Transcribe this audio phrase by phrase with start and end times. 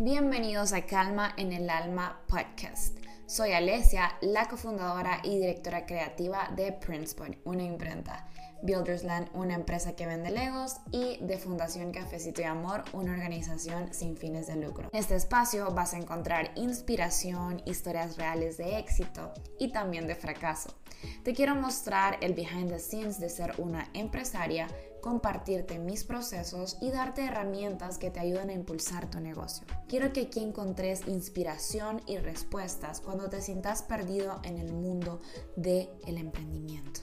[0.00, 2.96] Bienvenidos a Calma en el Alma podcast.
[3.26, 8.28] Soy Alesia, la cofundadora y directora creativa de Princepoint, una imprenta,
[8.62, 14.16] Buildersland, una empresa que vende legos, y de Fundación Cafecito y Amor, una organización sin
[14.16, 14.88] fines de lucro.
[14.92, 20.78] En este espacio vas a encontrar inspiración, historias reales de éxito y también de fracaso.
[21.24, 24.68] Te quiero mostrar el behind the scenes de ser una empresaria
[25.00, 29.66] compartirte mis procesos y darte herramientas que te ayuden a impulsar tu negocio.
[29.88, 35.20] Quiero que aquí encontres inspiración y respuestas cuando te sientas perdido en el mundo
[35.56, 37.00] del el emprendimiento.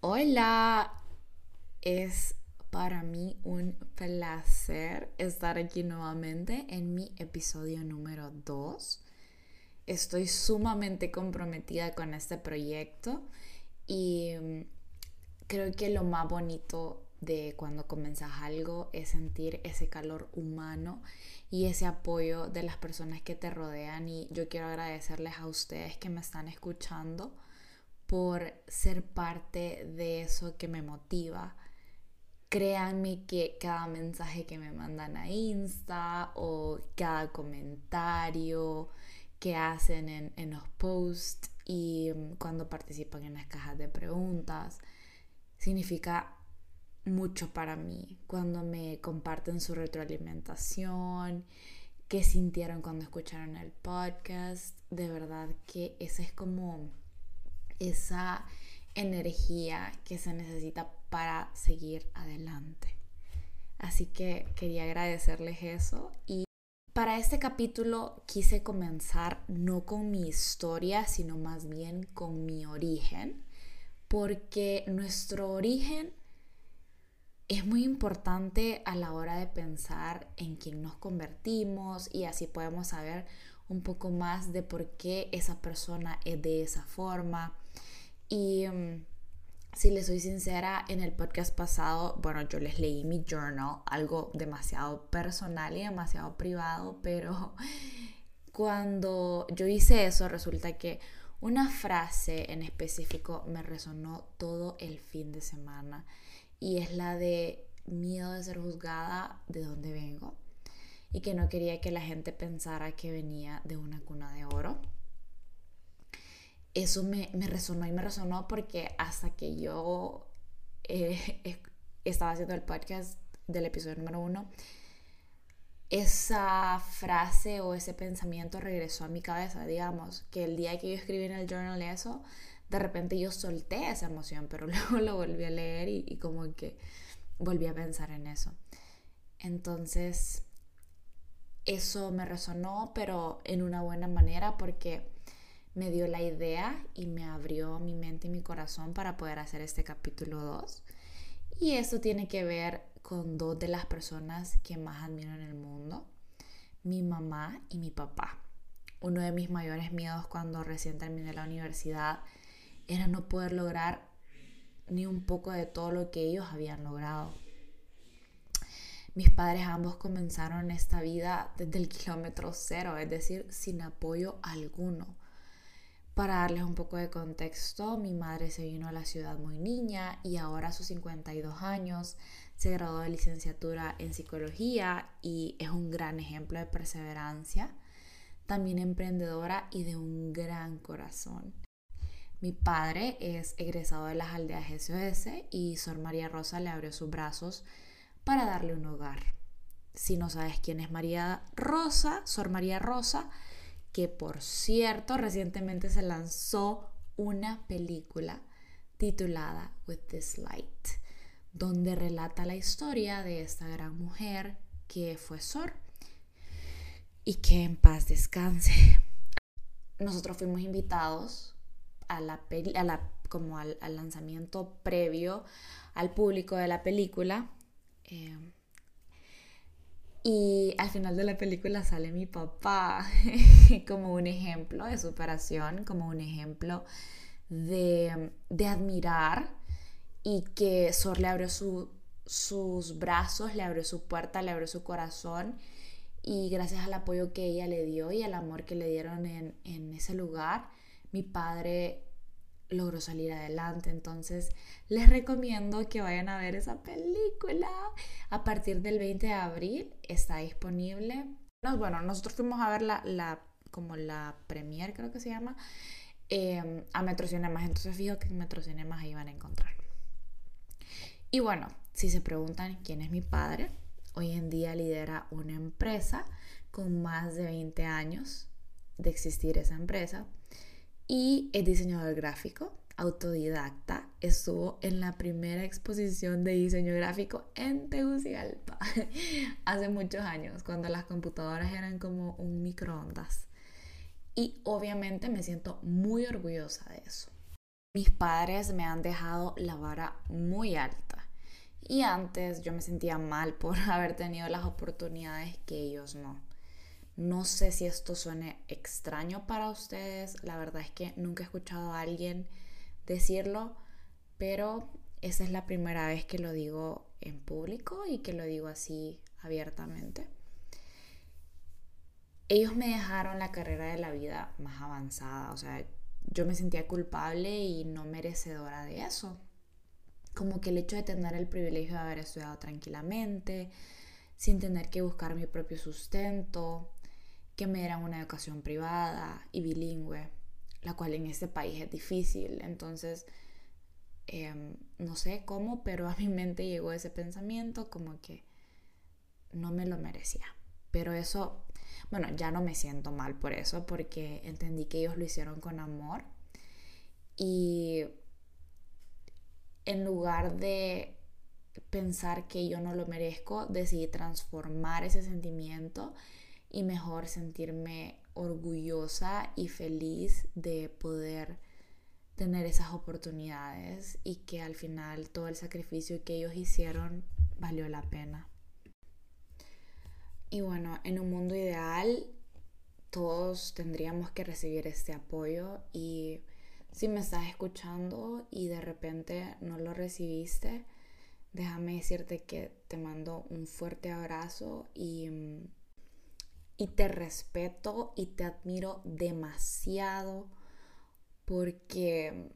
[0.00, 0.92] Hola,
[1.82, 2.34] es
[2.70, 9.04] para mí un placer estar aquí nuevamente en mi episodio número 2.
[9.86, 13.26] Estoy sumamente comprometida con este proyecto
[13.86, 14.34] y
[15.50, 21.02] creo que lo más bonito de cuando comenzas algo es sentir ese calor humano
[21.50, 25.96] y ese apoyo de las personas que te rodean y yo quiero agradecerles a ustedes
[25.96, 27.36] que me están escuchando
[28.06, 31.56] por ser parte de eso que me motiva.
[32.48, 38.88] Créanme que cada mensaje que me mandan a Insta o cada comentario
[39.40, 44.78] que hacen en, en los posts y mm, cuando participan en las cajas de preguntas,
[45.60, 46.34] significa
[47.04, 51.44] mucho para mí cuando me comparten su retroalimentación,
[52.08, 54.76] qué sintieron cuando escucharon el podcast.
[54.90, 56.90] De verdad que esa es como
[57.78, 58.44] esa
[58.94, 62.96] energía que se necesita para seguir adelante.
[63.78, 66.44] Así que quería agradecerles eso y
[66.94, 73.44] para este capítulo quise comenzar no con mi historia, sino más bien con mi origen
[74.10, 76.12] porque nuestro origen
[77.46, 82.88] es muy importante a la hora de pensar en quién nos convertimos y así podemos
[82.88, 83.26] saber
[83.68, 87.56] un poco más de por qué esa persona es de esa forma.
[88.28, 89.04] Y mm,
[89.76, 94.32] si les soy sincera, en el podcast pasado, bueno, yo les leí mi journal, algo
[94.34, 97.54] demasiado personal y demasiado privado, pero
[98.52, 100.98] cuando yo hice eso resulta que
[101.40, 106.04] una frase en específico me resonó todo el fin de semana
[106.58, 110.34] y es la de miedo de ser juzgada de dónde vengo
[111.12, 114.78] y que no quería que la gente pensara que venía de una cuna de oro.
[116.74, 120.28] Eso me, resonó y me resonó porque hasta que yo
[120.84, 121.60] eh,
[122.04, 123.18] estaba haciendo el podcast
[123.48, 124.48] del episodio número uno,
[125.90, 130.94] esa frase o ese pensamiento regresó a mi cabeza, digamos, que el día que yo
[130.94, 132.22] escribí en el journal eso,
[132.70, 136.78] de repente yo solté esa emoción, pero luego lo volví a leer y, como que
[137.38, 138.52] volví a pensar en eso.
[139.40, 140.44] Entonces,
[141.64, 145.02] eso me resonó, pero en una buena manera porque
[145.74, 149.60] me dio la idea y me abrió mi mente y mi corazón para poder hacer
[149.60, 150.82] este capítulo 2.
[151.58, 155.54] Y eso tiene que ver con dos de las personas que más admiro en el
[155.54, 156.06] mundo,
[156.84, 158.38] mi mamá y mi papá.
[159.00, 162.20] Uno de mis mayores miedos cuando recién terminé la universidad
[162.86, 164.08] era no poder lograr
[164.86, 167.34] ni un poco de todo lo que ellos habían logrado.
[169.16, 175.16] Mis padres ambos comenzaron esta vida desde el kilómetro cero, es decir, sin apoyo alguno.
[176.14, 180.18] Para darles un poco de contexto, mi madre se vino a la ciudad muy niña
[180.22, 182.16] y ahora a sus 52 años
[182.56, 187.70] se graduó de licenciatura en psicología y es un gran ejemplo de perseverancia,
[188.46, 191.54] también emprendedora y de un gran corazón.
[192.40, 197.08] Mi padre es egresado de las aldeas SOS y Sor María Rosa le abrió sus
[197.08, 197.64] brazos
[198.24, 199.34] para darle un hogar.
[199.94, 203.28] Si no sabes quién es María Rosa, Sor María Rosa,
[203.92, 208.42] que por cierto recientemente se lanzó una película
[208.96, 211.00] titulada With This Light
[211.52, 214.56] donde relata la historia de esta gran mujer
[214.86, 215.72] que fue Sor
[217.24, 219.00] y que en paz descanse.
[219.98, 221.54] Nosotros fuimos invitados
[222.08, 222.40] a la,
[223.28, 225.44] como al, lanzamiento previo
[225.94, 227.50] al público de la película.
[228.04, 228.36] Eh,
[230.22, 233.06] y al final de la película sale mi papá
[233.88, 236.84] como un ejemplo de superación, como un ejemplo
[237.48, 239.50] de, de admirar
[240.22, 245.56] y que Sor le abrió sus brazos, le abrió su puerta, le abrió su corazón
[246.22, 249.94] y gracias al apoyo que ella le dio y al amor que le dieron en,
[249.94, 250.68] ese lugar,
[251.12, 252.04] mi padre
[252.70, 253.90] logró salir adelante.
[253.90, 254.50] Entonces
[254.88, 257.68] les recomiendo que vayan a ver esa película.
[258.30, 261.26] A partir del 20 de abril está disponible.
[261.76, 263.40] bueno, nosotros fuimos a ver la, la
[263.70, 265.56] como la premier creo que se llama,
[266.28, 267.64] eh, a Metrocinemas.
[267.64, 269.74] Entonces fijo que en Metrocinemas ahí van a encontrar.
[271.30, 273.70] Y bueno, si se preguntan quién es mi padre,
[274.14, 276.24] hoy en día lidera una empresa
[276.70, 278.48] con más de 20 años
[278.98, 280.26] de existir esa empresa
[281.12, 288.78] y es diseñador gráfico, autodidacta, estuvo en la primera exposición de diseño gráfico en Tegucigalpa
[289.64, 293.48] hace muchos años, cuando las computadoras eran como un microondas.
[294.36, 297.32] Y obviamente me siento muy orgullosa de eso.
[297.92, 301.26] Mis padres me han dejado la vara muy alta.
[301.82, 306.49] Y antes yo me sentía mal por haber tenido las oportunidades que ellos no.
[307.20, 311.92] No sé si esto suene extraño para ustedes, la verdad es que nunca he escuchado
[311.92, 312.48] a alguien
[313.04, 313.76] decirlo,
[314.38, 314.88] pero
[315.20, 319.20] esa es la primera vez que lo digo en público y que lo digo así
[319.42, 320.28] abiertamente.
[322.48, 325.86] Ellos me dejaron la carrera de la vida más avanzada, o sea,
[326.22, 329.36] yo me sentía culpable y no merecedora de eso.
[330.34, 333.70] Como que el hecho de tener el privilegio de haber estudiado tranquilamente,
[334.38, 336.94] sin tener que buscar mi propio sustento,
[337.60, 340.30] que me dieran una educación privada y bilingüe,
[340.80, 342.62] la cual en este país es difícil.
[342.62, 343.26] Entonces,
[344.26, 348.46] em, no sé cómo, pero a mi mente llegó ese pensamiento como que
[349.52, 350.46] no me lo merecía.
[350.90, 351.66] Pero eso,
[352.10, 355.80] bueno, ya no me siento mal por eso, porque entendí que ellos lo hicieron con
[355.80, 356.24] amor.
[357.36, 358.06] Y
[359.84, 361.18] en lugar de
[361.90, 366.14] pensar que yo no lo merezco, decidí transformar ese sentimiento
[366.70, 371.58] y mejor sentirme orgullosa y feliz de poder
[372.36, 377.24] tener esas oportunidades y que al final todo el sacrificio que ellos hicieron
[377.58, 378.48] valió la pena.
[380.48, 382.26] Y bueno, en un mundo ideal
[383.10, 386.40] todos tendríamos que recibir este apoyo y
[386.92, 390.84] si me estás escuchando y de repente no lo recibiste,
[391.52, 395.68] déjame decirte que te mando un fuerte abrazo y mm,
[396.80, 400.48] y te respeto y te admiro demasiado
[401.44, 402.54] porque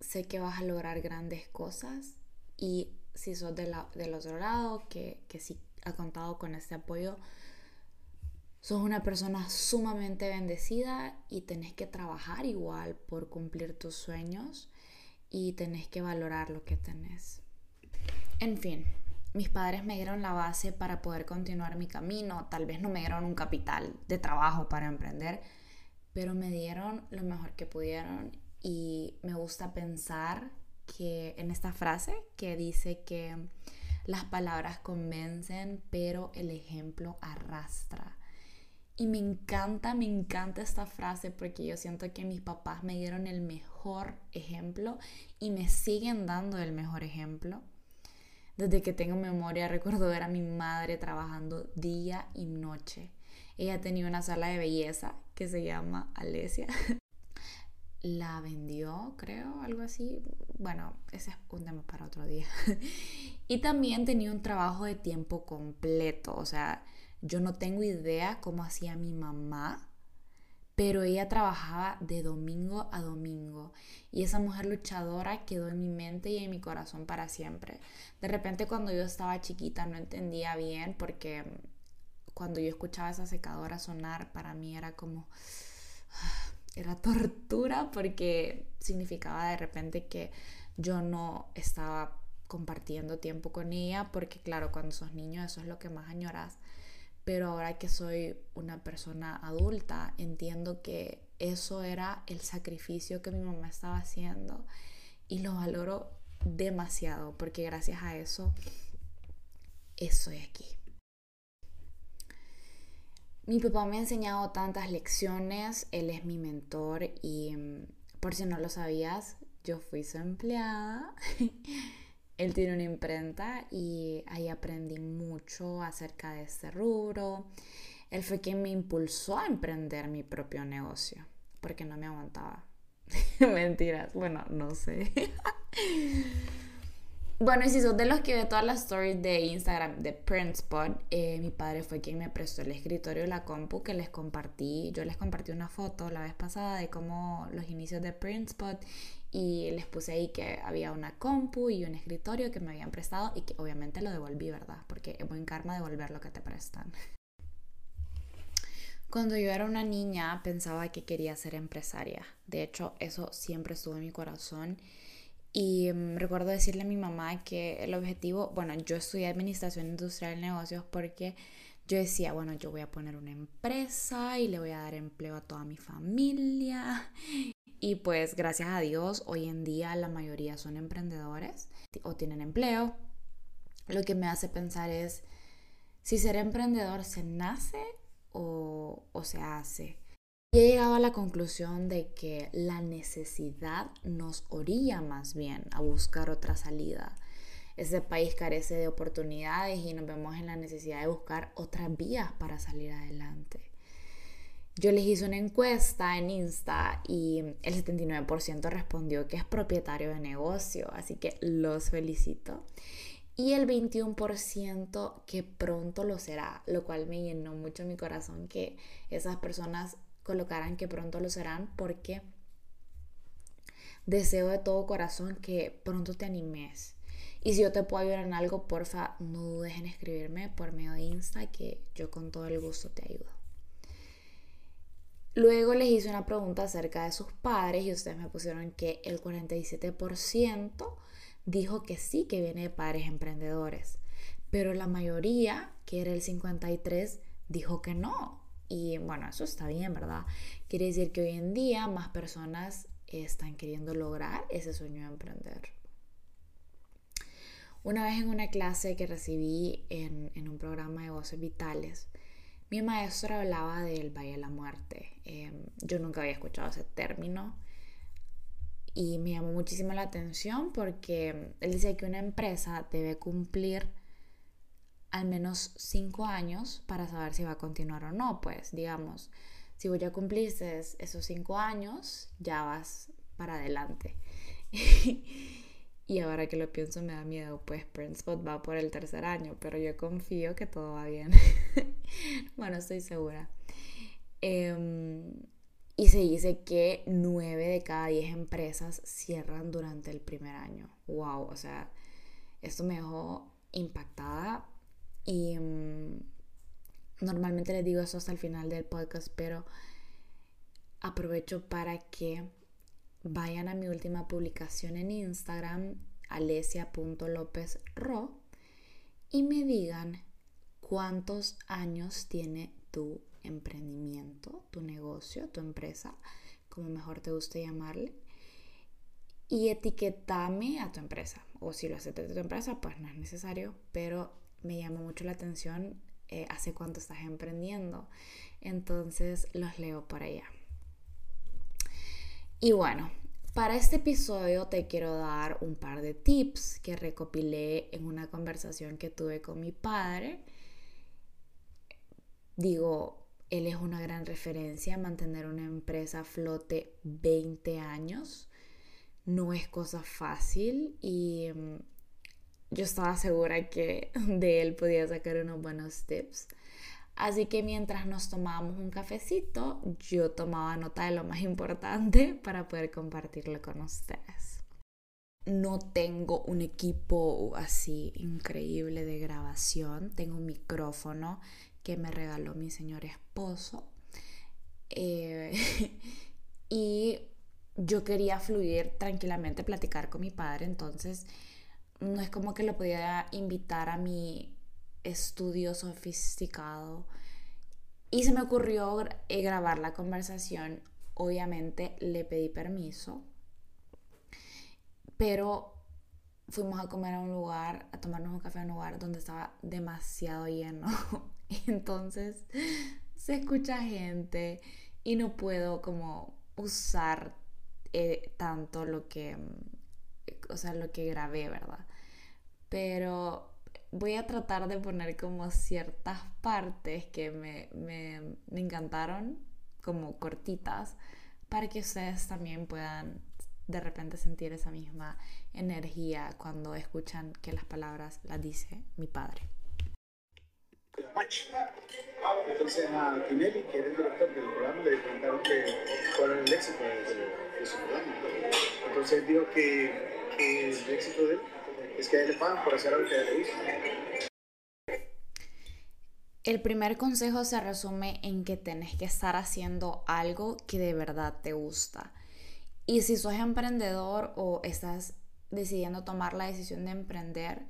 [0.00, 2.16] sé que vas a lograr grandes cosas
[2.56, 6.74] y si sos de la, del otro lado, que, que sí ha contado con este
[6.74, 7.16] apoyo,
[8.60, 14.68] sos una persona sumamente bendecida y tenés que trabajar igual por cumplir tus sueños
[15.30, 17.40] y tenés que valorar lo que tenés.
[18.40, 18.84] En fin,
[19.32, 22.46] mis padres me dieron la base para poder continuar mi camino.
[22.50, 25.40] Tal vez no me dieron un capital de trabajo para emprender,
[26.12, 28.32] pero me dieron lo mejor que pudieron
[28.62, 30.50] y me gusta pensar
[30.86, 33.36] que en esta frase que dice que
[34.04, 38.16] las palabras convencen, pero el ejemplo arrastra.
[38.96, 43.26] Y me encanta, me encanta esta frase porque yo siento que mis papás me dieron
[43.26, 44.98] el mejor ejemplo
[45.38, 47.62] y me siguen dando el mejor ejemplo.
[48.60, 53.10] Desde que tengo memoria recuerdo ver a mi madre trabajando día y noche.
[53.56, 56.66] Ella tenía una sala de belleza que se llama Alesia.
[58.02, 60.22] La vendió, creo, algo así.
[60.58, 62.44] Bueno, ese es un tema para otro día.
[63.48, 66.34] y también tenía un trabajo de tiempo completo.
[66.36, 66.84] O sea,
[67.22, 69.89] yo no tengo idea cómo hacía mi mamá
[70.80, 73.74] pero ella trabajaba de domingo a domingo
[74.10, 77.78] y esa mujer luchadora quedó en mi mente y en mi corazón para siempre.
[78.22, 81.44] De repente cuando yo estaba chiquita no entendía bien porque
[82.32, 85.28] cuando yo escuchaba esa secadora sonar para mí era como
[86.74, 90.30] era tortura porque significaba de repente que
[90.78, 95.78] yo no estaba compartiendo tiempo con ella porque claro, cuando sos niño eso es lo
[95.78, 96.56] que más añoras
[97.24, 103.42] pero ahora que soy una persona adulta, entiendo que eso era el sacrificio que mi
[103.42, 104.66] mamá estaba haciendo
[105.28, 106.10] y lo valoro
[106.44, 108.52] demasiado porque gracias a eso
[109.96, 110.64] estoy aquí.
[113.46, 117.86] Mi papá me ha enseñado tantas lecciones, él es mi mentor y mm,
[118.20, 121.14] por si no lo sabías, yo fui su empleada
[122.40, 127.44] Él tiene una imprenta y ahí aprendí mucho acerca de este rubro.
[128.10, 131.26] Él fue quien me impulsó a emprender mi propio negocio,
[131.60, 132.64] porque no me aguantaba.
[133.40, 135.12] Mentiras, bueno, no sé.
[137.42, 141.02] Bueno, y si sos de los que ve todas las stories de Instagram de Printspot,
[141.10, 144.90] eh, mi padre fue quien me prestó el escritorio, la compu que les compartí.
[144.92, 148.84] Yo les compartí una foto la vez pasada de cómo los inicios de Printspot
[149.32, 153.32] y les puse ahí que había una compu y un escritorio que me habían prestado
[153.36, 154.78] y que obviamente lo devolví, ¿verdad?
[154.86, 156.92] Porque es buen karma devolver lo que te prestan.
[159.08, 162.24] Cuando yo era una niña pensaba que quería ser empresaria.
[162.46, 164.78] De hecho, eso siempre estuvo en mi corazón
[165.52, 170.34] y mm, recuerdo decirle a mi mamá que el objetivo, bueno, yo estudié Administración Industrial
[170.36, 171.34] de Negocios porque
[171.88, 175.34] yo decía, bueno, yo voy a poner una empresa y le voy a dar empleo
[175.34, 177.10] a toda mi familia.
[177.80, 181.68] Y pues gracias a Dios, hoy en día la mayoría son emprendedores
[182.02, 182.94] o tienen empleo.
[183.88, 185.22] Lo que me hace pensar es
[186.02, 187.82] si ser emprendedor se nace
[188.32, 189.96] o, se hace.
[190.52, 195.80] Y he llegado a la conclusión de que la necesidad nos orilla más bien a
[195.80, 197.16] buscar otra salida.
[197.78, 202.30] Ese país carece de oportunidades y nos vemos en la necesidad de buscar otras vías
[202.32, 203.69] para salir adelante.
[204.80, 210.20] Yo les hice una encuesta en Insta y el 79% respondió que es propietario de
[210.20, 212.64] negocio, así que los felicito.
[213.36, 218.78] Y el 21% que pronto lo será, lo cual me llenó mucho mi corazón que
[219.10, 222.22] esas personas colocaran que pronto lo serán porque
[224.06, 226.94] deseo de todo corazón que pronto te animes.
[227.44, 230.92] Y si yo te puedo ayudar en algo, porfa, no dudes en escribirme por medio
[230.92, 233.39] de Insta que yo con todo el gusto te ayudo.
[235.34, 239.20] Luego les hice una pregunta acerca de sus padres y ustedes me pusieron que el
[239.20, 240.96] 47%
[241.46, 243.98] dijo que sí, que viene de padres emprendedores.
[244.50, 249.94] Pero la mayoría, que era el 53%, dijo que no, y bueno, eso está bien,
[249.94, 250.24] ¿verdad?
[250.68, 255.60] Quiere decir que hoy en día más personas están queriendo lograr ese sueño de emprender.
[257.82, 262.08] Una vez en una clase que recibí en, un programa de voces vitales,
[262.70, 265.20] mi maestro hablaba del Valle de la Muerte.
[265.24, 267.56] Em, yo nunca había escuchado ese término
[268.94, 273.88] y me llamó muchísimo la atención porque él dice que una empresa debe cumplir
[275.10, 278.40] al menos cinco años para saber si va a continuar o no.
[278.40, 279.30] Pues digamos,
[279.76, 284.16] si voy a cumplirse esos cinco años, ya vas para adelante.
[286.10, 289.56] y ahora que lo pienso me da miedo, pues Spot va por el tercer año,
[289.60, 291.30] pero yo confío que todo va bien.
[292.56, 293.48] bueno, estoy segura.
[294.40, 295.32] Em,
[295.94, 300.90] y se dice que nueve de cada diez empresas cierran durante el primer año.
[301.06, 301.42] ¡Wow!
[301.42, 301.92] O sea,
[302.60, 304.66] esto me dejó impactada
[305.24, 306.24] y mm,
[307.20, 309.64] normalmente les digo eso hasta el final del podcast, pero
[311.00, 312.42] aprovecho para que
[313.22, 315.96] vayan a mi última publicación en Instagram,
[316.28, 318.40] alesia.lopezro,
[319.30, 320.22] y me digan
[320.80, 326.14] cuántos años tiene tu emprendimiento, tu negocio, tu empresa,
[326.68, 328.14] como mejor te guste llamarle,
[329.48, 331.44] y etiquetame a tu empresa.
[331.58, 335.24] O si lo haces de tu empresa, pues no es necesario, pero me llama mucho
[335.24, 338.08] la atención eh, hace cuánto estás emprendiendo.
[338.60, 340.44] Entonces los leo por allá.
[342.62, 343.10] Y bueno,
[343.54, 348.98] para este episodio te quiero dar un par de tips que recopilé en una conversación
[348.98, 350.40] que tuve con mi padre.
[352.56, 354.98] Digo, él es una gran referencia.
[354.98, 358.50] Mantener una empresa a flote 20 años
[359.24, 361.76] no es cosa fácil y mm,
[362.72, 366.46] yo estaba segura que de él podía sacar unos buenos tips.
[367.20, 372.66] Así que mientras nos tomábamos un cafecito, yo tomaba nota de lo más importante para
[372.66, 374.64] poder compartirlo con ustedes.
[375.44, 380.12] No tengo un equipo así increíble de grabación.
[380.14, 381.40] Tengo un micrófono
[381.82, 383.84] que me regaló mi señor esposo.
[384.88, 385.52] Eh,
[386.70, 387.18] y
[387.76, 390.64] yo quería fluir tranquilamente, platicar con mi padre.
[390.64, 391.26] Entonces
[392.00, 394.56] no es como que lo podía invitar a mi
[395.04, 397.06] estudio sofisticado.
[398.10, 400.82] Y se me ocurrió eh, grabar la conversación.
[401.14, 403.24] Obviamente le pedí permiso.
[405.16, 405.74] Pero
[406.48, 409.54] fuimos a comer a un lugar, a tomarnos un café a un lugar donde estaba
[409.62, 410.88] demasiado lleno.
[411.66, 412.44] Entonces
[413.14, 414.60] se escucha gente
[415.04, 417.34] y no puedo como usar
[417.92, 419.36] eh, tanto lo que,
[420.48, 421.86] o sea, lo que grabé, ¿verdad?
[422.70, 423.49] pero
[423.92, 427.68] voy a tratar de poner como ciertas partes que me,
[428.50, 429.38] encantaron,
[429.82, 430.96] como cortitas,
[431.48, 433.20] para que ustedes también puedan
[433.66, 435.16] de repente sentir esa misma
[435.52, 439.42] energía cuando escuchan que las palabras las dice mi padre.
[442.48, 445.64] Entonces a Tinelli, que era el director del programa, le preguntaron que,
[446.18, 448.14] cuál era el éxito de, su programa.
[448.88, 449.92] Entonces dijo que,
[450.36, 451.40] que, el éxito de él
[452.00, 454.30] es que le pagan por hacer algo que le gusta.
[456.42, 461.34] El primer consejo se resume en que tenés que estar haciendo algo que de verdad
[461.42, 462.14] te gusta.
[462.86, 465.14] Y si sos emprendedor o estás
[465.50, 467.66] decidiendo tomar la decisión de emprender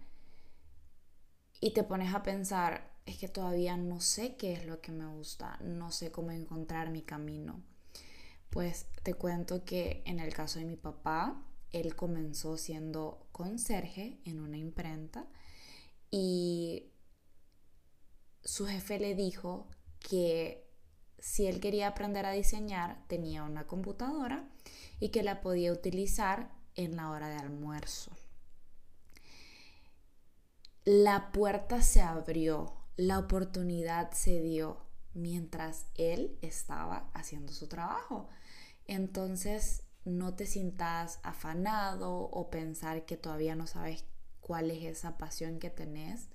[1.60, 5.06] y te pones a pensar, es que todavía no sé qué es lo que me
[5.06, 7.60] gusta, no sé cómo encontrar mi camino.
[8.50, 14.40] Pues te cuento que en el caso de mi papá, él comenzó siendo conserje en
[14.40, 15.26] una imprenta
[16.10, 16.92] y
[18.42, 19.68] su jefe le dijo
[20.00, 20.66] que
[21.18, 24.48] si él quería aprender a diseñar tenía una computadora
[24.98, 28.12] y que la podía utilizar en la hora de almuerzo.
[30.84, 34.78] La puerta se abrió, la oportunidad se dio
[35.12, 38.28] mientras él estaba haciendo su trabajo.
[38.86, 44.04] Entonces no te sientas afanado o pensar que todavía no sabes
[44.40, 46.28] cuál es esa pasión que tenés,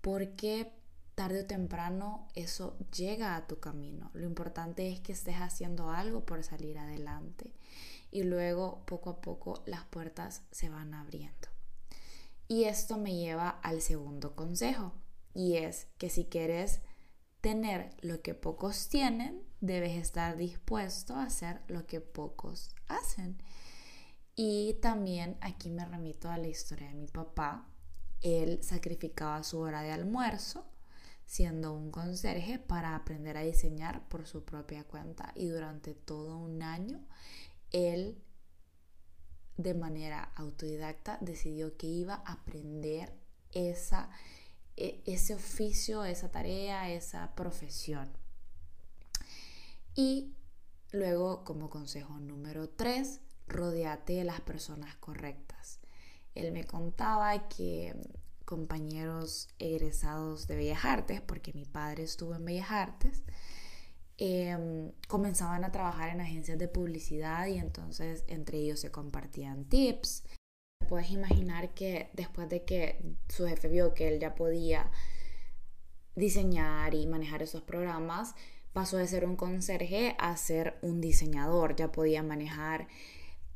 [0.00, 0.72] porque
[1.14, 4.10] tarde o temprano eso llega a tu camino.
[4.14, 7.52] Lo importante es que estés haciendo algo por salir adelante
[8.10, 11.48] y luego poco a poco las puertas se van abriendo.
[12.46, 14.94] Y esto me lleva al segundo consejo
[15.34, 16.80] y es que si quieres
[17.40, 23.42] tener lo que pocos tienen, debes estar dispuesto a hacer lo que pocos hacen.
[24.34, 27.68] Y también aquí me remito a la historia de mi papá.
[28.20, 30.66] Él sacrificaba su hora de almuerzo
[31.28, 36.62] siendo un conserje para aprender a diseñar por su propia cuenta y durante todo un
[36.62, 37.06] año
[37.70, 38.22] él
[39.58, 43.12] de manera autodidacta decidió que iba a aprender
[43.52, 44.08] esa,
[44.76, 48.08] e, ese oficio, esa tarea, esa profesión.
[49.98, 50.32] Y
[50.92, 55.80] luego, como consejo número 3, rodeate de las personas correctas.
[56.36, 57.96] Él me contaba que
[58.44, 63.24] compañeros egresados de Bellas Artes, porque mi padre estuvo en Bellas Artes,
[64.18, 70.22] em, comenzaban a trabajar en agencias de publicidad y entonces entre ellos se compartían tips.
[70.88, 74.92] Puedes imaginar que después de que su jefe vio que él ya podía
[76.14, 78.36] diseñar y manejar esos programas,
[78.78, 82.86] pasó de ser un conserje a ser un diseñador, ya podía manejar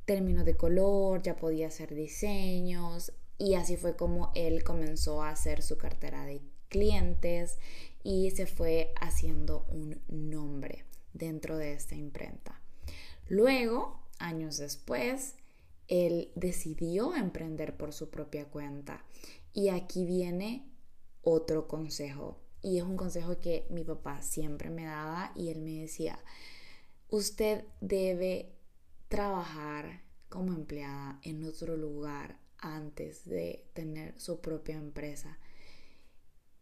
[0.04, 5.62] términos de color, ya podía hacer diseños, y así fue como él comenzó a hacer
[5.62, 7.60] su cartera de clientes
[8.02, 12.60] y se fue haciendo un nombre dentro de esta imprenta.
[13.28, 15.36] Luego, años después,
[15.86, 19.04] él decidió emprender por su propia cuenta.
[19.52, 20.68] Y aquí viene
[21.22, 22.41] otro consejo.
[22.62, 26.18] Y es un consejo que mi papá siempre me daba y él me decía,
[27.08, 28.54] usted debe
[29.08, 35.38] trabajar como empleada en otro lugar antes de tener su propia empresa.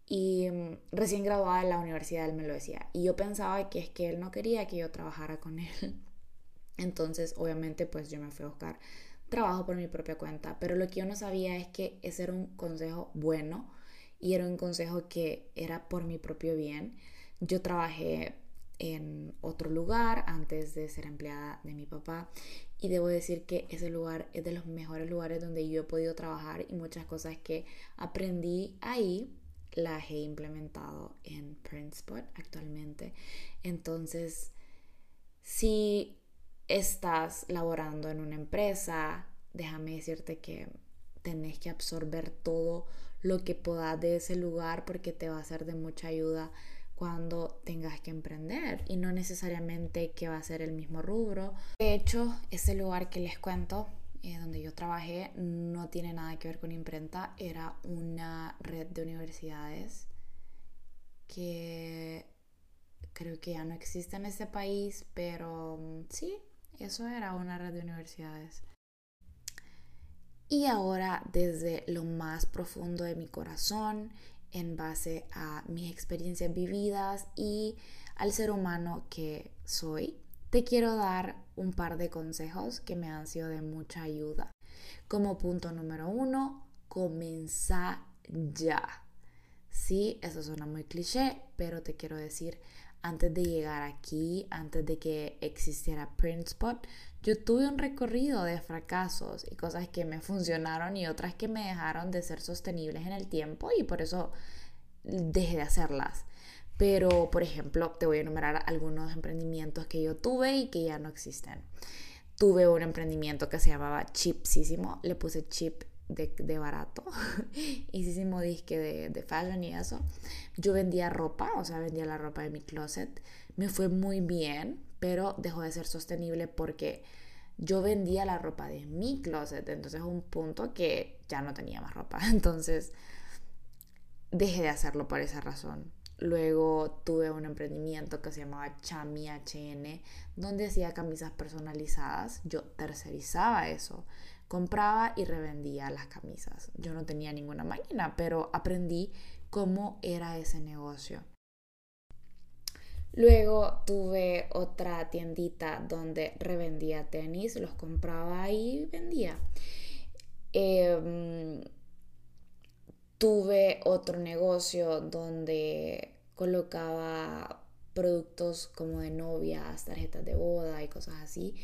[0.07, 2.89] Y mm, recién graduada de la universidad él me lo decía.
[2.93, 6.01] Y yo pensaba que es que él no quería que yo trabajara con él.
[6.79, 8.81] Entonces, obviamente, pues yo me fui a buscar
[9.29, 10.59] trabajo por mi propia cuenta.
[10.59, 13.71] Pero lo que yo no sabía es que ese era un consejo bueno
[14.21, 16.97] y era un consejo que era por mi propio bien.
[17.41, 18.35] Yo trabajé
[18.79, 22.31] en otro lugar antes de ser empleada de mi papá
[22.79, 26.15] y debo decir que ese lugar es de los mejores lugares donde yo he podido
[26.15, 29.37] trabajar y muchas cosas que aprendí ahí
[29.73, 33.13] las he implementado en Printspot actualmente.
[33.63, 34.53] Entonces,
[35.43, 36.19] si
[36.69, 40.69] estás laborando en una empresa, déjame decirte que
[41.23, 42.87] tenés que absorber todo
[43.23, 46.51] lo que puedas de ese lugar porque te va a ser de mucha ayuda
[46.95, 51.55] cuando tengas que emprender y no necesariamente que va a ser el mismo rubro.
[51.79, 53.89] De hecho, ese lugar que les cuento,
[54.23, 59.03] eh, donde yo trabajé, no tiene nada que ver con imprenta, era una red de
[59.03, 60.09] universidades
[61.27, 62.27] que
[63.15, 66.37] creo que ya no existe en ese país, pero mm, sí,
[66.79, 68.63] eso era una red de universidades.
[70.53, 74.11] Y ahora, desde lo más profundo de mi corazón,
[74.51, 77.77] en base a mis experiencias vividas y
[78.17, 80.19] al ser humano que soy,
[80.51, 84.51] te quiero dar un par de consejos que me han sido de mucha ayuda.
[85.07, 88.83] Como punto número uno, comienza ya.
[89.71, 92.59] Sí, eso suena muy cliché, pero te quiero decir,
[93.03, 96.87] antes de llegar aquí, antes de que existiera Printspot,
[97.23, 101.67] yo tuve un recorrido de fracasos y cosas que me funcionaron y otras que me
[101.67, 104.33] dejaron de ser sostenibles en el tiempo y por eso
[105.03, 106.25] dejé de hacerlas.
[106.77, 110.99] Pero, por ejemplo, te voy a enumerar algunos emprendimientos que yo tuve y que ya
[110.99, 111.63] no existen.
[112.37, 115.83] Tuve un emprendimiento que se llamaba Chipsísimo, le puse chip
[116.15, 117.05] de, barato,
[117.93, 120.01] hicimos disque de, de fashion y eso.
[120.57, 123.23] Yo vendía ropa, o sea, vendía la ropa de mi closet.
[123.57, 127.03] Me fue muy bien, pero dejó de ser sostenible porque
[127.59, 129.69] yo vendía la ropa de mi closet.
[129.69, 132.19] Entonces, un punto que ya no tenía más ropa.
[132.31, 132.93] Entonces,
[134.31, 135.93] dejé de hacerlo por esa razón.
[136.19, 140.03] Luego tuve un emprendimiento que se llamaba Chami HN,
[140.37, 142.43] donde hacía camisas personalizadas.
[142.45, 144.05] Yo tercerizaba eso
[144.51, 146.73] compraba y revendía las camisas.
[146.75, 149.13] Yo no tenía ninguna máquina, pero aprendí
[149.49, 151.23] cómo era ese negocio.
[153.13, 159.39] Luego tuve otra tiendita donde revendía tenis, los compraba y vendía.
[160.53, 161.63] Em,
[163.19, 167.63] tuve otro negocio donde colocaba
[167.95, 171.55] productos como de novias, tarjetas de boda y cosas así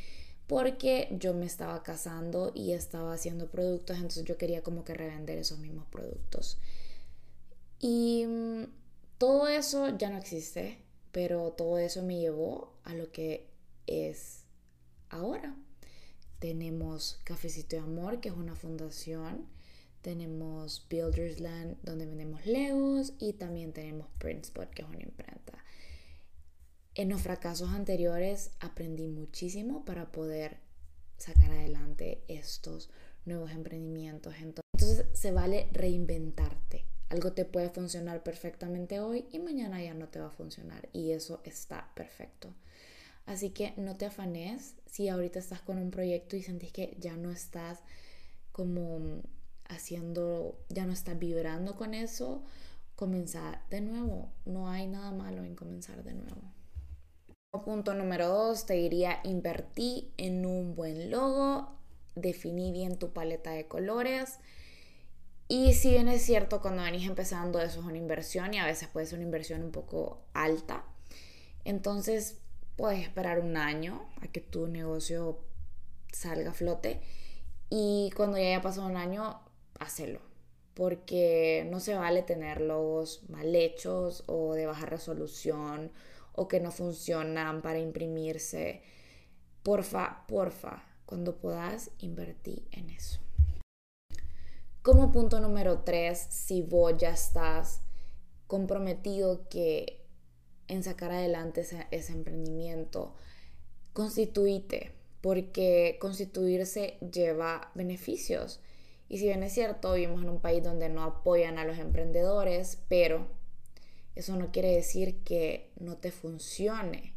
[0.47, 5.39] porque yo me estaba casando y estaba haciendo productos, entonces yo quería como que revender
[5.39, 6.59] esos mismos productos.
[7.81, 8.65] Y mm,
[9.19, 10.79] todo eso ya no existe,
[11.13, 13.49] pero todo eso me llevó a lo que
[13.87, 14.45] es
[15.11, 15.57] ahora.
[16.39, 19.47] Tenemos Cafecito de Amor, que es una fundación.
[20.03, 23.15] Tenemos Builders Land, donde vendemos Legos.
[23.19, 25.65] Y también tenemos Printspot, que es una imprenta.
[26.99, 30.57] En los fracasos anteriores aprendí muchísimo para poder
[31.19, 32.89] sacar adelante estos
[33.27, 34.35] nuevos emprendimientos.
[34.41, 36.87] Entonces se vale reinventarte.
[37.11, 41.11] Algo te puede funcionar perfectamente hoy y mañana ya no te va a funcionar y
[41.11, 42.55] eso está perfecto.
[43.27, 47.19] Así que no te afanes si ahorita estás con un proyecto y sentís que ya
[47.19, 47.81] no estás
[48.53, 49.21] como
[49.69, 52.43] haciendo, ya no estás vibrando con eso,
[52.95, 54.33] comenzar de nuevo.
[54.47, 56.56] No hay nada malo en comenzar de nuevo.
[57.53, 61.71] Punto número dos, te diría invertí en un buen logo,
[62.15, 64.39] definí bien tu paleta de colores.
[65.49, 68.89] Y si bien es cierto, cuando venís empezando eso es una inversión y a veces
[68.89, 70.85] puede ser una inversión un poco alta.
[71.65, 72.39] Entonces
[72.77, 75.39] puedes esperar un año a que tu negocio
[76.13, 77.01] salga a flote
[77.71, 79.41] y cuando ya haya pasado un año,
[79.79, 80.21] hacelo.
[80.75, 85.91] Porque no se vale tener logos mal hechos o de baja resolución
[86.37, 88.83] o que no funcionan para imprimirse.
[89.63, 93.21] Porfa, porfa, cuando puedas invertir en eso.
[94.83, 97.83] Como punto número tres, si vos ya estás
[98.47, 100.07] comprometido que
[100.69, 103.15] en sacar adelante ese, ese emprendimiento,
[103.93, 108.61] constituite, porque constituirse lleva beneficios.
[109.09, 112.83] Y si bien es cierto, vivimos en un país donde no apoyan a los emprendedores,
[112.89, 113.27] pero
[114.17, 117.15] eso no quiere decir que no te funcione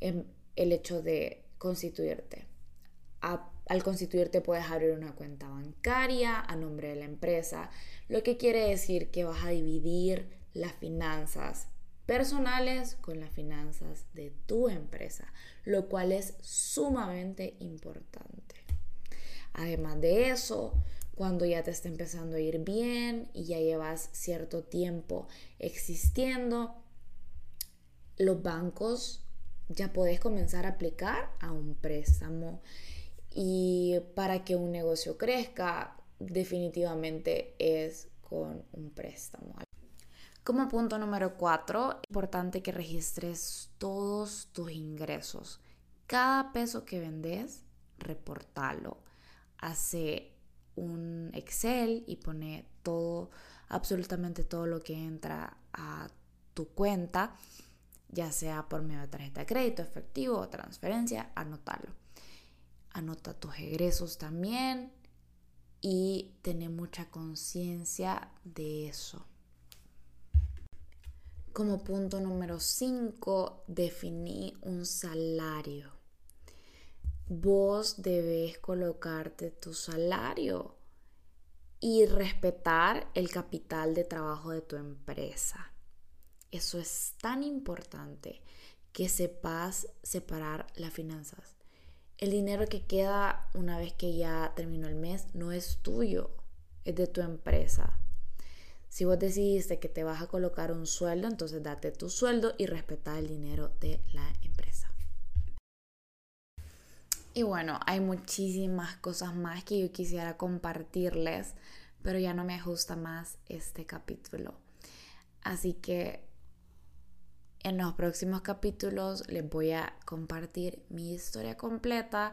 [0.00, 2.46] el hecho de constituirte.
[3.20, 7.70] al constituirte puedes abrir una cuenta bancaria a nombre de la empresa,
[8.08, 11.68] lo que quiere decir que vas a dividir las finanzas
[12.06, 15.32] personales con las finanzas de tu empresa,
[15.64, 18.54] lo cual es sumamente importante.
[19.52, 20.74] Además de eso,
[21.16, 25.26] cuando ya te está empezando a ir bien y ya llevas cierto tiempo
[25.58, 26.76] existiendo,
[28.18, 29.24] los bancos
[29.68, 32.60] ya puedes comenzar a aplicar a un préstamo.
[33.30, 39.56] Y para que un negocio crezca, definitivamente es con un préstamo.
[40.44, 45.60] Como punto número cuatro, es importante que registres todos tus ingresos.
[46.06, 47.64] Cada peso que vendes,
[47.98, 48.98] reportalo.
[49.58, 50.35] Hace
[50.76, 53.30] un Excel y pone todo,
[53.68, 56.08] absolutamente todo lo que entra a
[56.54, 57.36] tu cuenta,
[58.08, 61.88] ya sea por medio de tarjeta de crédito, efectivo o transferencia, anótalo.
[62.90, 64.92] Anota tus egresos también
[65.80, 69.26] y tener mucha conciencia de eso.
[71.52, 75.95] Como punto número 5, definí un salario
[77.28, 80.76] vos debes colocarte tu salario
[81.80, 85.72] y respetar el capital de trabajo de tu empresa.
[86.50, 88.42] Eso es tan importante
[88.92, 91.56] que sepas separar las finanzas.
[92.18, 96.30] El dinero que queda una vez que ya terminó el mes no es tuyo,
[96.84, 97.98] es de tu empresa.
[98.88, 102.66] Si vos decidiste que te vas a colocar un sueldo, entonces date tu sueldo y
[102.66, 104.95] respeta el dinero de la empresa.
[107.36, 111.52] Y bueno, hay muchísimas cosas más que yo quisiera compartirles,
[112.00, 114.54] pero ya no me ajusta más este capítulo.
[115.42, 116.24] Así que
[117.62, 122.32] en los próximos capítulos les voy a compartir mi historia completa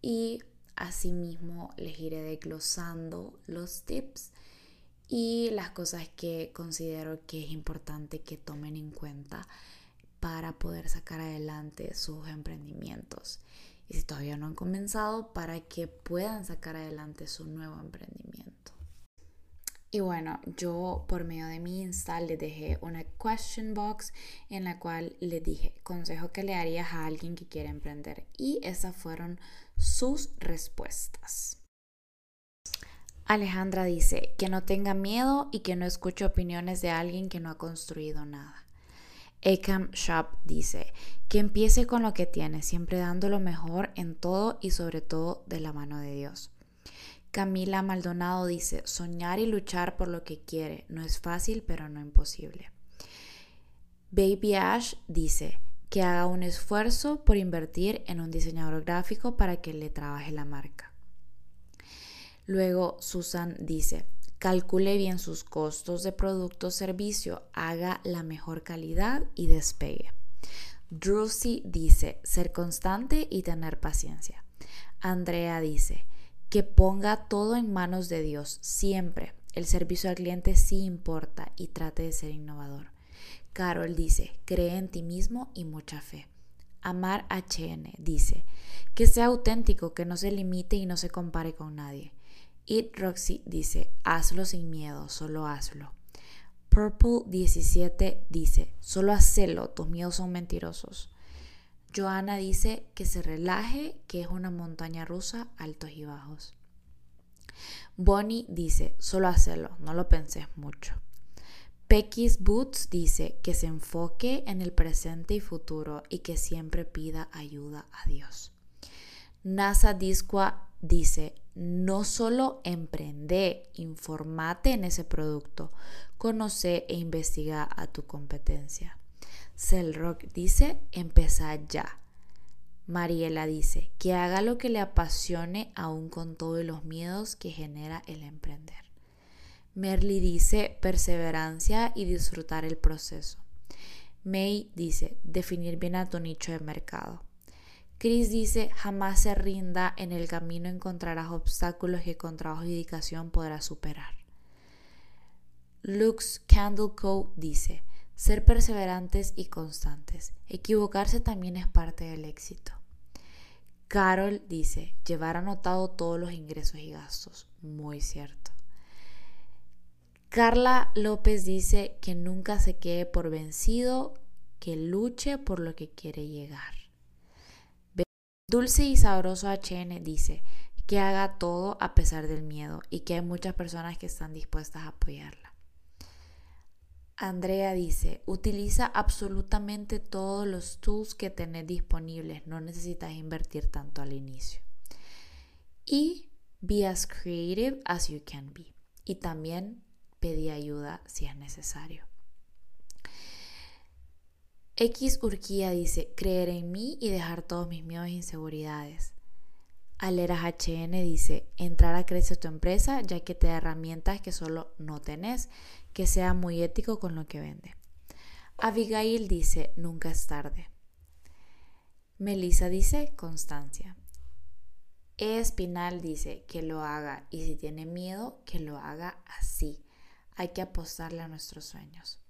[0.00, 0.42] y
[0.76, 4.32] asimismo les iré desglosando los tips
[5.08, 9.46] y las cosas que considero que es importante que tomen en cuenta
[10.20, 13.40] para poder sacar adelante sus emprendimientos.
[13.88, 18.72] Y si todavía no han comenzado, para que puedan sacar adelante su nuevo emprendimiento.
[19.90, 24.12] Y bueno, yo por medio de mi Insta le dejé una question box
[24.50, 28.26] en la cual le dije consejo que le harías a alguien que quiere emprender.
[28.36, 29.40] Y esas fueron
[29.78, 31.62] sus respuestas.
[33.24, 37.50] Alejandra dice que no tenga miedo y que no escuche opiniones de alguien que no
[37.50, 38.67] ha construido nada.
[39.42, 40.92] Ecam Shop dice
[41.28, 45.44] que empiece con lo que tiene, siempre dando lo mejor en todo y sobre todo
[45.46, 46.50] de la mano de Dios.
[47.30, 52.00] Camila Maldonado dice, soñar y luchar por lo que quiere, no es fácil pero no
[52.00, 52.70] imposible.
[54.10, 59.74] Baby Ash dice que haga un esfuerzo por invertir en un diseñador gráfico para que
[59.74, 60.92] le trabaje la marca.
[62.46, 64.06] Luego Susan dice,
[64.38, 70.12] calcule bien sus costos de producto o servicio, haga la mejor calidad y despegue.
[70.90, 74.44] Drusy dice, ser constante y tener paciencia.
[75.00, 76.06] Andrea dice,
[76.48, 79.34] que ponga todo en manos de Dios, siempre.
[79.54, 82.92] El servicio al cliente sí importa y trate de ser innovador.
[83.52, 86.28] Carol dice, cree en ti mismo y mucha fe.
[86.80, 88.44] Amar HN dice,
[88.94, 92.12] que sea auténtico, que no se limite y no se compare con nadie.
[92.70, 95.94] It Roxy dice, hazlo sin miedo, solo hazlo.
[96.68, 101.10] Purple 17 dice, solo hazlo, tus miedos son mentirosos.
[101.96, 106.54] Joana dice que se relaje, que es una montaña rusa, altos y bajos.
[107.96, 110.92] Bonnie dice, solo hazlo, no lo penses mucho.
[111.88, 117.30] Pecky's Boots dice que se enfoque en el presente y futuro y que siempre pida
[117.32, 118.52] ayuda a Dios.
[119.42, 125.72] NASA Disqua dice, no solo emprende, informate en ese producto,
[126.16, 128.96] conoce e investiga a tu competencia.
[129.92, 131.98] Rock dice, empieza ya.
[132.86, 138.04] Mariela dice, que haga lo que le apasione aún con todos los miedos que genera
[138.06, 138.84] el emprender.
[139.74, 143.38] Merly dice, perseverancia y disfrutar el proceso.
[144.22, 147.27] May dice, definir bien a tu nicho de mercado.
[147.98, 153.30] Chris dice, jamás se rinda, en el camino encontrarás obstáculos que con trabajo y dedicación
[153.30, 154.14] podrás superar.
[155.82, 157.32] Lux Candle Co.
[157.34, 157.82] dice,
[158.14, 160.32] ser perseverantes y constantes.
[160.46, 162.72] Equivocarse también es parte del éxito.
[163.88, 167.48] Carol dice, llevar anotado todos los ingresos y gastos.
[167.62, 168.52] Muy cierto.
[170.28, 174.14] Carla López dice que nunca se quede por vencido,
[174.60, 176.87] que luche por lo que quiere llegar.
[178.50, 180.42] Dulce y sabroso HN dice
[180.86, 184.84] que haga todo a pesar del miedo y que hay muchas personas que están dispuestas
[184.84, 185.52] a apoyarla.
[187.18, 194.14] Andrea dice, utiliza absolutamente todos los tools que tenés disponibles, no necesitas invertir tanto al
[194.14, 194.62] inicio.
[195.84, 196.30] Y
[196.62, 198.74] be as creative as you can be.
[199.04, 199.84] Y también
[200.20, 202.07] pedí ayuda si es necesario.
[204.80, 209.12] X Urquía dice, creer en mí y dejar todos mis miedos e inseguridades.
[209.98, 214.72] Aleras HN dice, entrar a crecer tu empresa ya que te da herramientas que solo
[214.78, 215.48] no tenés,
[215.92, 217.74] que sea muy ético con lo que vende.
[218.56, 220.70] Abigail dice, nunca es tarde.
[222.18, 223.96] Melissa dice, constancia.
[225.16, 229.84] E Espinal dice, que lo haga y si tiene miedo, que lo haga así.
[230.36, 232.20] Hay que apostarle a nuestros sueños.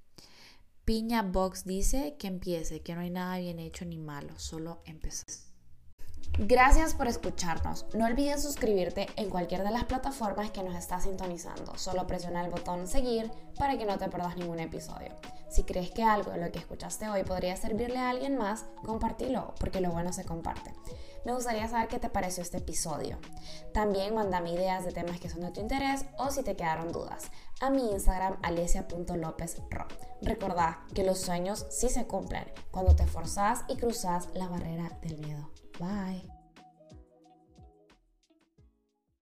[0.88, 5.26] Piña Box dice que empiece, que no hay nada bien hecho ni malo, solo empezar.
[6.38, 7.84] Gracias por escucharnos.
[7.92, 11.76] No olvides suscribirte en cualquier de las plataformas que nos está sintonizando.
[11.76, 15.14] Solo presiona el botón seguir para que no te pierdas ningún episodio.
[15.50, 19.54] Si crees que algo de lo que escuchaste hoy podría servirle a alguien más, compártelo,
[19.60, 20.72] porque lo bueno se comparte.
[21.24, 23.18] Me gustaría saber qué te pareció este episodio.
[23.72, 27.30] También mandame ideas de temas que son de tu interés o si te quedaron dudas
[27.60, 29.86] a mi Instagram alesia.lopezro.
[30.22, 35.18] Recordá que los sueños sí se cumplen cuando te esforzás y cruzas la barrera del
[35.18, 35.50] miedo.
[35.78, 36.37] Bye.